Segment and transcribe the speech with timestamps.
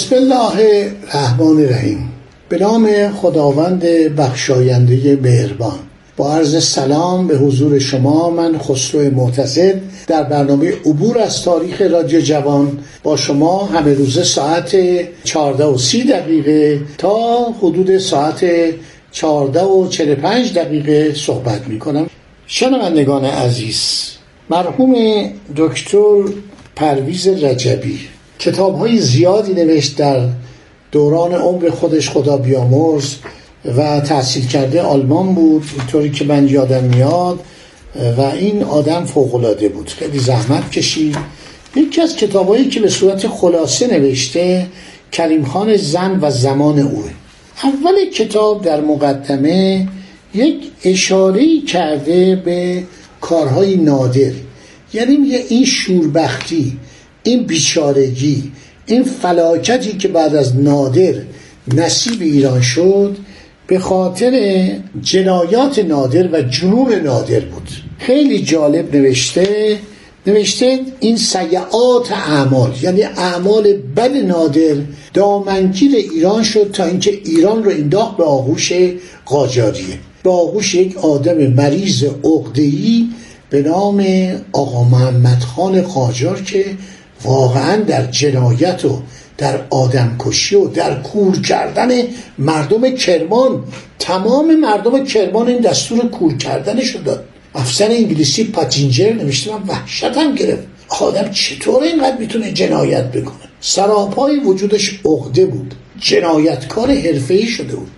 [0.00, 2.12] بسم الله الرحمن الرحیم.
[2.48, 3.84] به نام خداوند
[4.16, 5.78] بخشاینده مهربان.
[6.16, 12.20] با عرض سلام به حضور شما من خسرو معتزد در برنامه عبور از تاریخ رادیو
[12.20, 12.78] جوان.
[13.02, 14.76] با شما همه روزه ساعت
[15.24, 18.44] 14 و 30 دقیقه تا حدود ساعت
[19.12, 22.10] 14 و 45 دقیقه صحبت می کنم
[22.46, 24.10] شنوندگان عزیز
[24.50, 24.94] مرحوم
[25.56, 26.22] دکتر
[26.76, 27.98] پرویز رجبی
[28.40, 30.28] کتاب های زیادی نوشت در
[30.92, 33.14] دوران عمر خودش خدا بیامرز
[33.64, 37.40] و تحصیل کرده آلمان بود اینطوری که من یادم میاد.
[38.18, 39.88] و این آدم فوقلاده بود.
[39.88, 41.16] خیلی زحمت کشید.
[41.76, 44.66] یکی از کتابهایی که به صورت خلاصه نوشته
[45.12, 47.04] کریم خان زن و زمان او.
[47.62, 49.88] اول کتاب در مقدمه
[50.34, 52.82] یک اشاره کرده به
[53.20, 54.32] کارهای نادر.
[54.92, 56.78] یعنی میگه این شوربختی
[57.22, 58.52] این بیچارگی
[58.86, 61.14] این فلاکتی که بعد از نادر
[61.74, 63.16] نصیب ایران شد
[63.66, 64.66] به خاطر
[65.02, 67.68] جنایات نادر و جنون نادر بود.
[67.98, 69.78] خیلی جالب نوشته
[70.26, 74.74] نوشته این سیعات اعمال یعنی اعمال بد نادر
[75.14, 78.72] دامنگیر ایران شد تا اینکه ایران رو انداخت به آغوش
[79.26, 79.98] قاجاریه.
[80.22, 83.08] به آغوش یک آدم مریض عقده‌ای
[83.50, 84.06] به نام
[84.52, 86.64] آقا محمد خان قاجار که
[87.24, 89.02] واقعا در جنایت و
[89.38, 91.88] در آدمکشی و در کور کردن
[92.38, 93.64] مردم کرمان
[93.98, 97.24] تمام مردم کرمان این دستور کور کردنش داد.
[97.54, 100.62] افسر انگلیسی پاتینجر نوشته من وحشتم گرفت.
[101.00, 105.74] آدم چطور اینقدر می‌تونه جنایت بکنه؟ سراپای وجودش عقده بود.
[106.00, 107.90] جنایتکار حرفه‌ای شده بود.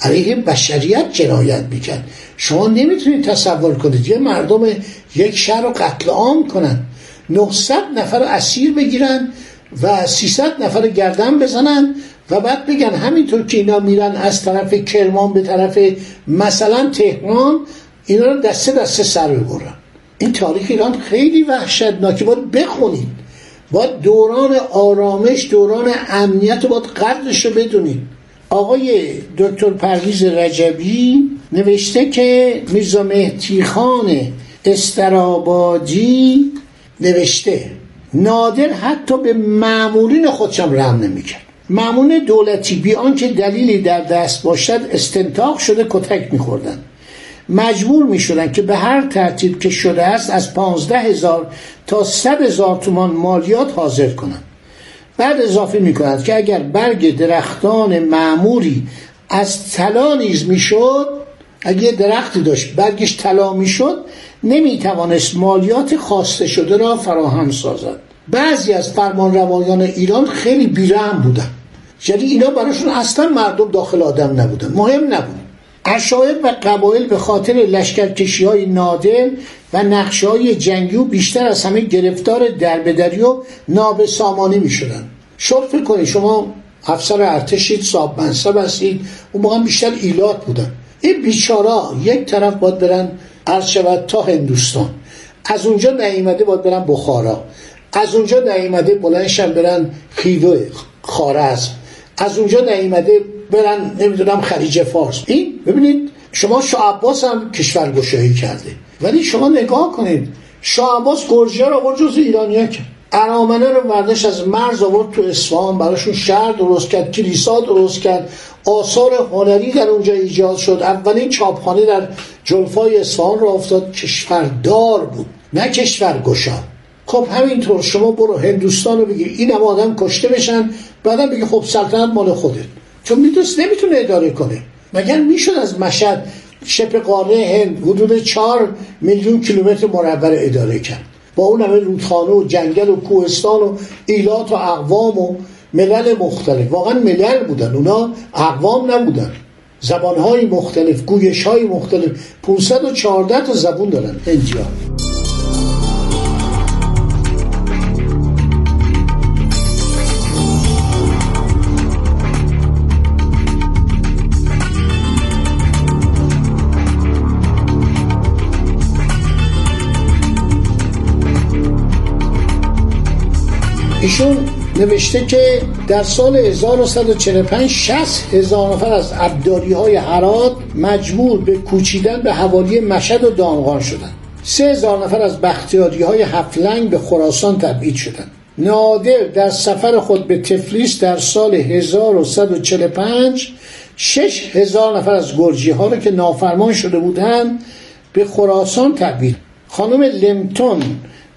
[0.00, 2.04] علیه بشریت جنایت می‌کرد.
[2.36, 4.60] شما نمی‌تونید تصور کنید یه مردم
[5.16, 6.82] یک شهر رو قتل عام کنن.
[7.28, 9.28] 900 نفر اسیر بگیرن
[9.82, 11.94] و 300 نفر گردن بزنن
[12.30, 15.78] و بعد بگن همینطور که اینا میرن از طرف کرمان به طرف
[16.28, 17.60] مثلا تهران
[18.06, 19.74] اینا رو دسته دسته سر ببرن
[20.18, 23.06] این تاریخ ایران خیلی وحشتناکه باید بخونید.
[23.70, 28.00] باید دوران آرامش دوران امنیت باید قدرش رو بدونید.
[28.50, 34.32] آقای دکتر پرویز رجبی نوشته که میرزا مهدی خان
[34.64, 36.52] استرابادی
[37.04, 37.70] نوشته.
[38.14, 41.40] نادر حتی به معمولین خودشم رحم نمی‌کرد.
[41.70, 46.78] معمولین دولتی بی آنکه دلیلی در دست باشد استنتاق شده کتک میخوردن.
[47.48, 51.46] مجبور می‌شدن که به هر ترتیب که شده است از پانزده هزار
[51.86, 54.42] تا صد هزار تومان مالیات حاضر کنند
[55.16, 58.86] بعد اضافه می‌کنند که اگر برگ درختان معموری
[59.30, 61.08] از طلا نیز می‌شد
[61.62, 64.04] اگه درختی داشت برگش طلا می‌شد
[64.44, 67.98] نمی‌توانست مالیات خواسته شده را فراهم سازد.
[68.28, 71.50] بعضی از فرمان روایان ایران خیلی بیرحم بودن
[72.08, 74.72] یعنی اینا براشون اصلا مردم داخل آدم نبودن.
[74.74, 75.34] مهم نبود.
[75.84, 79.30] اشایر و قبایل به خاطر لشکرکشی های نادر
[79.72, 83.36] و نقشه های جنگی و بیشتر از همه گرفتار دربدری و
[83.68, 86.54] نابسامانی می شدن فکر کنید شما
[86.86, 89.00] افسر ارتشید صاحب منصب هستید
[89.32, 90.72] اون موقع بیشتر ایلات بودن.
[91.00, 93.10] این بیچارا یک طرف باید برن
[93.46, 94.90] عرض شود تا هندوستان.
[95.44, 97.44] از اونجا نیامده باید برن بخارا.
[97.92, 100.56] از اونجا نیامده بلندشن برن خیدو
[101.02, 101.70] خارزم
[102.18, 105.22] از اونجا نیامده برن نمی‌دونم خلیج فارس.
[105.26, 108.70] این ببینید شما شاه عباس هم کشور گشایی کرده.
[109.00, 110.28] ولی شما نگاه کنید
[110.60, 112.86] شاه عباس رو آورد جز ایرانیا کرد.
[113.12, 118.30] ارامنه رو بردش از مرز آورد تو اصفهان براشون شهر درست کرد کلیسا درست کرد.
[118.64, 120.78] آثار هنری در اونجا ایجاد شد.
[120.82, 122.08] اولین چاپخانه در
[122.44, 123.92] جلفای اصفهان را افتاد.
[123.92, 126.58] کشوردار بود نه کشور گشا
[127.06, 130.70] خب همینطور شما برو هندوستان رو بگیر این هم آدم کشته بشن
[131.04, 132.64] بعدم بگی خب سلطنت مال خودت.
[133.04, 134.62] چون می‌دونست نمی‌تونه اداره کنه.
[134.92, 136.26] مگر می‌شد از مشهد
[136.64, 138.68] شبه قاره هند حدود چهار
[139.00, 141.04] میلیون کیلومتر مربع اداره کرد؟
[141.36, 143.76] با اون همه رودخانه و جنگل و کوهستان و
[144.06, 145.34] ایلات و اقوام و
[145.74, 146.72] ملل مختلف.
[146.72, 147.74] واقعا ملل بودن.
[147.74, 149.32] اونا اقوام نبودن.
[149.80, 152.10] زبانهای مختلف گویش های مختلف
[152.42, 154.66] 514 تا زبون دارن هندیا
[174.04, 181.56] ایشون نوشته که در سال 1145 60 هزار نفر از عبداری های حرات مجبور به
[181.56, 184.14] کوچیدن به حوالی مشهد و دامغان شدند.
[184.42, 188.30] سه هزار نفر از بختیاری های هفلنگ به خراسان تبعید شدند.
[188.58, 193.52] نادر در سفر خود به تفلیس در سال 1145
[193.96, 197.64] شش هزار نفر از گرجی ها را که نافرمان شده بودند
[198.12, 199.36] به خراسان تبعید.
[199.68, 200.82] خانم لمتون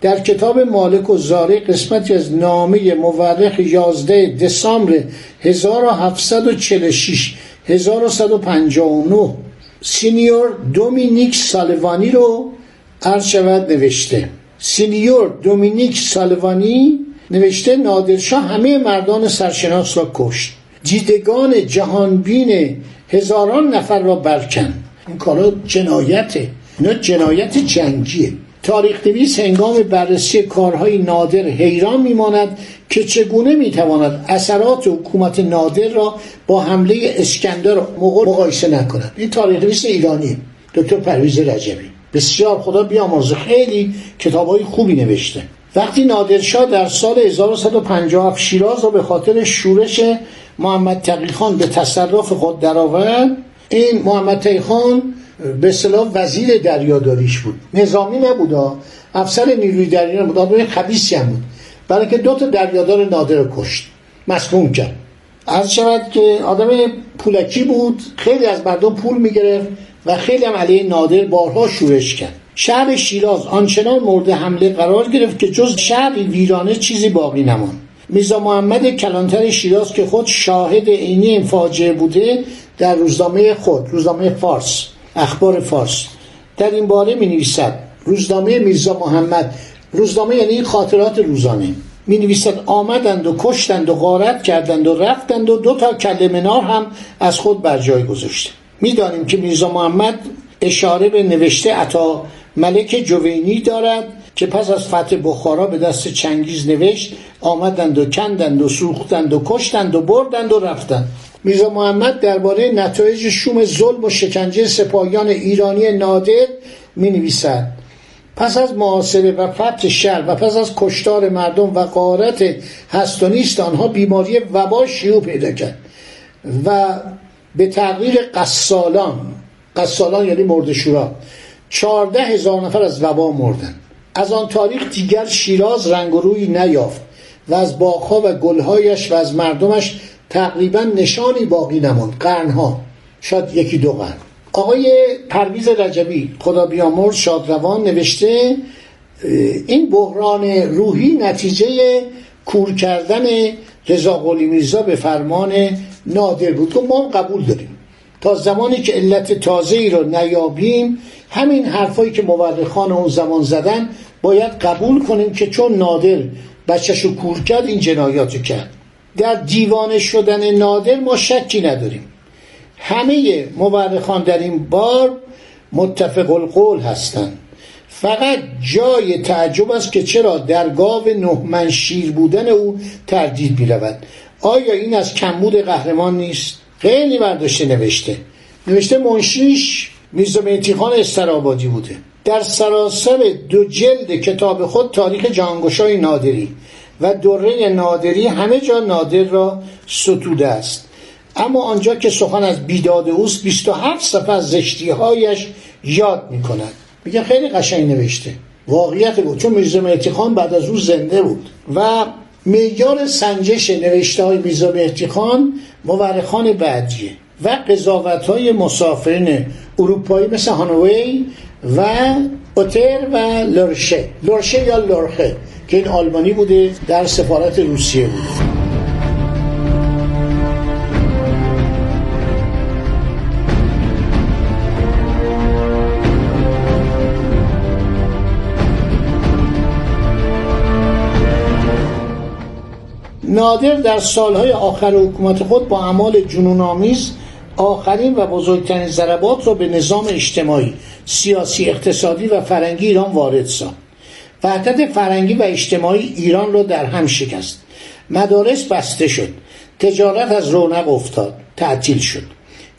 [0.02, 5.04] در کتاب مالک و زارع قسمتی از نامه مورخ 11 دسامبر
[5.42, 7.36] 1746
[7.68, 9.34] 1159
[9.82, 12.52] سینیور دومینیک سالوانی رو
[13.02, 14.30] عرض شود نوشته.
[14.60, 17.00] سینیور دومینیک سالوانی
[17.32, 20.54] نوشته نادرشاه همه مردان سرشناس را کشت.
[20.84, 22.78] دیدگان جهانبین
[23.10, 24.74] هزاران نفر را برکند.
[25.08, 26.50] این کارا جنایته
[26.80, 28.34] اینا جنایت جنگیه.
[28.68, 32.58] تاریخ نویس هنگام بررسی کارهای نادر حیران میماند
[32.90, 36.16] که چگونه می‌تواند اثرات حکومت نادر را
[36.48, 39.12] با حمله اسکندر مغول مقایسه نکند.
[39.18, 40.38] این تاریخ نویس ایرانی
[40.74, 41.86] دکتر پرویز رجبی.
[42.14, 43.36] بسیار خدا بیامرزه.
[43.36, 45.44] خیلی کتاب های خوبی نوشته.
[45.76, 50.02] وقتی نادرشاه در سال 1157 شیراز را به خاطر شورش
[50.60, 53.38] محمد تقیخان به تصرف خود درآورد
[53.70, 55.14] این محمد تقیخان
[55.62, 57.60] به اصطلاح وزیر دریاداریش بود.
[57.74, 58.78] نظامی نبود
[59.16, 60.38] افسر نیروی دریایی بود.
[60.38, 61.44] آدم خبیثی هم بود.
[61.88, 63.88] برای که دو تا دریادار نادر کشت.
[64.28, 64.96] مسموم کرد.
[65.48, 66.68] عرض شود که آدم
[67.18, 68.02] پولکی بود.
[68.18, 69.68] خیلی از مردم پول می‌گرفت
[70.06, 72.34] و خیلی هم علیه نادر بارها شورش کرد.
[72.56, 77.82] شهر شیراز آنچنان مورد حمله قرار گرفت که جز شهری ویرانه چیزی باقی نماند.
[78.10, 82.44] میزا محمد کلانتر شیراز که خود شاهد عینی این فاجعه بوده
[82.78, 84.88] در روزنامه خود روزنامه فارس.
[85.18, 86.06] اخبار فارس.
[86.58, 89.56] در این باره می نویسد روزنامه میرزا محمد
[89.92, 91.74] روزنامه یعنی خاطرات روزانه.
[92.08, 96.62] می نویسد آمدند و کشتند و غارت کردند و رفتند و دو تا کل منار
[96.62, 96.86] هم
[97.20, 98.50] از خود بر جای گذاشته
[98.82, 100.20] می‌دانیم که میرزا محمد
[100.62, 102.24] اشاره به نوشته عطا
[102.58, 104.04] ملک جوینی دارد
[104.36, 109.42] که پس از فتح بخارا به دست چنگیز نوشت آمدند و کندند و سوختند و
[109.46, 111.08] کشتند و بردند و رفتند.
[111.48, 116.48] میرزا محمد درباره نتایج شوم ظلم و شکنجه سپاهیان ایرانی نادر
[116.96, 117.68] می نویسد
[118.36, 122.44] پس از معاصره و فتح شهر و پس از کشتار مردم و قارت
[122.92, 125.78] هست و آنها بیماری وبا شیوع پیدا کرد
[126.66, 126.86] و
[127.56, 129.20] به تغییر قصالان
[129.76, 131.12] قصالان یعنی مرد شورا
[131.70, 133.76] چارده هزار نفر از وبا مردن.
[134.16, 137.02] از آن تاریخ دیگر شیراز رنگ روی نیافت
[137.48, 140.00] و از باغها و گلهایش و از مردمش
[140.38, 142.14] تقریبا نشانی باقی نماند.
[142.20, 142.82] قرنها.
[143.22, 144.18] شاید یکی دو قرن.
[144.54, 148.56] آقای پرویز رجبی خدا بیامرز شادروان نوشته
[149.68, 150.44] این بحران
[150.78, 151.66] روحی نتیجه
[152.46, 153.26] کور کردن
[153.90, 155.54] رضا قلی میرزا به فرمان
[156.06, 156.74] نادر بود.
[156.74, 157.78] که ما قبول داریم.
[158.22, 160.98] تا زمانی که علت تازه ای رو نیابیم
[161.30, 163.90] همین حرفایی که مورخان اون زمان زدن
[164.22, 166.20] باید قبول کنیم که چون نادر
[166.68, 168.77] بچهشو کور کرد این جنایاتو کرد.
[169.18, 172.14] در دیوانه شدن نادر ما شکی نداریم.
[172.78, 175.18] همه مورخان در این بار
[175.72, 177.40] متفق القول هستند.
[177.88, 178.40] فقط
[178.74, 183.98] جای تعجب است که چرا در گاو نهمن شیر بودن او تردید می رود
[184.42, 188.18] آیا این از کمبود قهرمان نیست؟ خیلی برداشته نوشته.
[188.68, 190.42] نوشته منشیش میرزا
[190.78, 191.98] خان استرابادی بوده.
[192.26, 193.18] در سراسر
[193.50, 196.56] دو جلد کتاب خود تاریخ جانگشای نادری.
[197.02, 200.88] و دره نادری همه جا نادر را ستوده است.
[201.36, 205.48] اما آنجا که سخن از بیداد اوست 27 صفحه از زشتی هایش
[205.84, 206.74] یاد می کند
[207.06, 208.34] میگه خیلی قشنگ نوشته.
[208.68, 211.50] واقعیت بود چون میرزا خان بعد از او زنده بود.
[211.76, 212.06] و
[212.46, 214.74] میار سنجش نوشته های میرزا
[215.10, 215.54] خان
[215.86, 217.12] مورخان بعدیه
[217.44, 219.46] و قضاوت های مسافرین
[219.80, 221.26] اروپایی مثل هانوی
[221.78, 221.86] و
[222.56, 225.36] اوتر و لرشه لرشه یا لرخه
[225.68, 228.58] که این آلمانی بوده در سفارت روسیه بوده.
[243.24, 247.12] نادر در سالهای آخر حکومت خود با اعمال جنونآمیز
[247.58, 250.74] آخرین و بزرگترین ضربات را به نظام اجتماعی
[251.06, 253.87] سیاسی اقتصادی و فرنگی ایران وارد ساخت.
[254.44, 257.62] وحدت فرنگی و اجتماعی ایران را در هم شکست.
[258.10, 259.30] مدارس بسته شد.
[259.80, 261.34] تجارت از رونق افتاد.
[261.58, 262.24] تعطیل شد.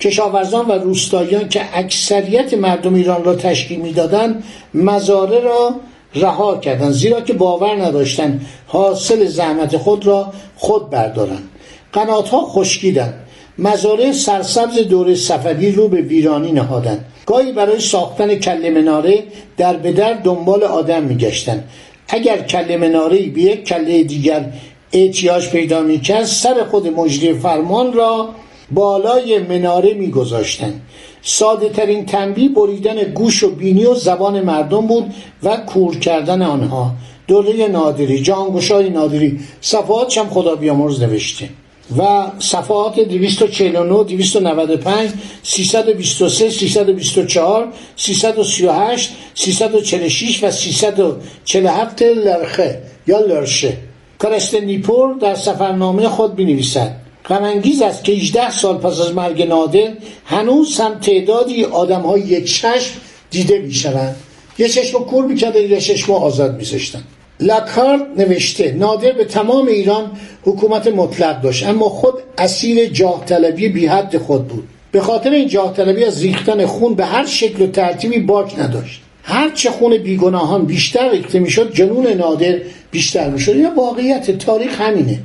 [0.01, 5.75] کشاورزان و روستاییان که اکثریت مردم ایران را تشکیل می‌دادند مزاره را
[6.15, 6.93] رها کردند.
[6.93, 11.49] زیرا که باور نداشتند حاصل زحمت خود را خود بردارند.
[11.93, 13.15] قناتها خشکیدند.
[13.59, 17.05] مزارع سرسبز دور صفوی رو به ویرانی نهادند.
[17.29, 19.25] گاهی برای ساختن کل مناره
[19.57, 21.69] در به در دنبال آدم میگشتند
[22.09, 24.53] اگر کل مناره به یک کله دیگر
[24.93, 28.29] احتیاج پیدا می‌کرد سر خود مجری فرمان را
[28.71, 30.81] بالای مناره میگذاشتند
[31.23, 36.91] ساده ترین تنبیه بریدن گوش و بینی و زبان مردم بود و کور کردن آنها.
[37.27, 39.41] دوره نادری جانگوشای نادری.
[39.61, 41.49] صفحات هم خدا بیامرز نوشته.
[41.97, 45.11] و صفحات 249 295
[45.43, 53.77] 323 324 338 346 و 347 لرخه یا لرشه.
[54.21, 56.97] کرست نیپور در سفرنامه خود بنویسد.
[57.29, 59.93] غمانگیز است که 18 سال پس از مرگ نادر
[60.25, 62.95] هنوز هم تعدادی آدم های یک چشم
[63.31, 64.17] دیده می‌شوند.
[64.59, 67.03] یه چشم کور می‌کردن یه چشم آزاد میذاشتن.
[67.41, 70.11] لاکارد نوشته نادر به تمام ایران
[70.43, 74.69] حکومت مطلق داشت اما خود اسیر جاه طلبی بی حد خود بود.
[74.93, 79.01] به خاطر این جاه طلبی از ریختن خون به هر شکل و ترتیبی باک نداشت.
[79.23, 82.59] هر چه خون بیگناهان بیشتر ریخته می‌شد جنون نادر
[82.91, 83.57] بیشتر می‌شد.
[83.57, 85.19] یا واقعیت تاریخ همینه.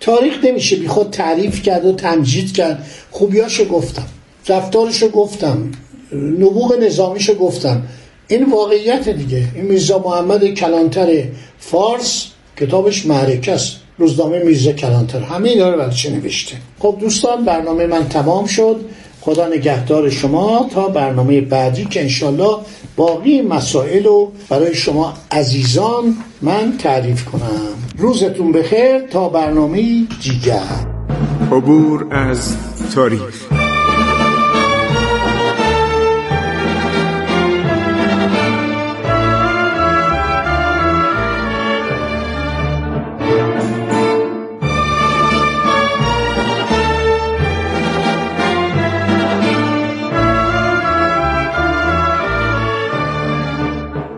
[0.00, 2.86] تاریخ نمیشه بی خود تعریف کرد و تمجید کرد.
[3.10, 4.06] خوبیاشو گفتم
[4.48, 5.72] رفتارشو گفتم
[6.12, 7.82] نبوغ نظامیشو گفتم.
[8.28, 9.44] این واقعیت دیگه.
[9.54, 11.22] این میرزا محمد کلانتر
[11.58, 13.76] فارس کتابش معرکه است.
[13.98, 15.20] روزنامه میرزا کلانتر.
[15.20, 16.56] همه اینا رو چه نوشته.
[16.78, 18.80] خب دوستان برنامه من تمام شد.
[19.20, 20.68] خدا نگهدار شما.
[20.74, 22.56] تا برنامه بعدی که انشالله
[22.96, 27.60] باقی مسائل رو برای شما عزیزان من تعریف کنم.
[27.98, 28.98] روزتون بخیر.
[28.98, 30.86] تا برنامه دیگر.
[31.52, 32.56] عبور از
[32.94, 33.55] تاریخ.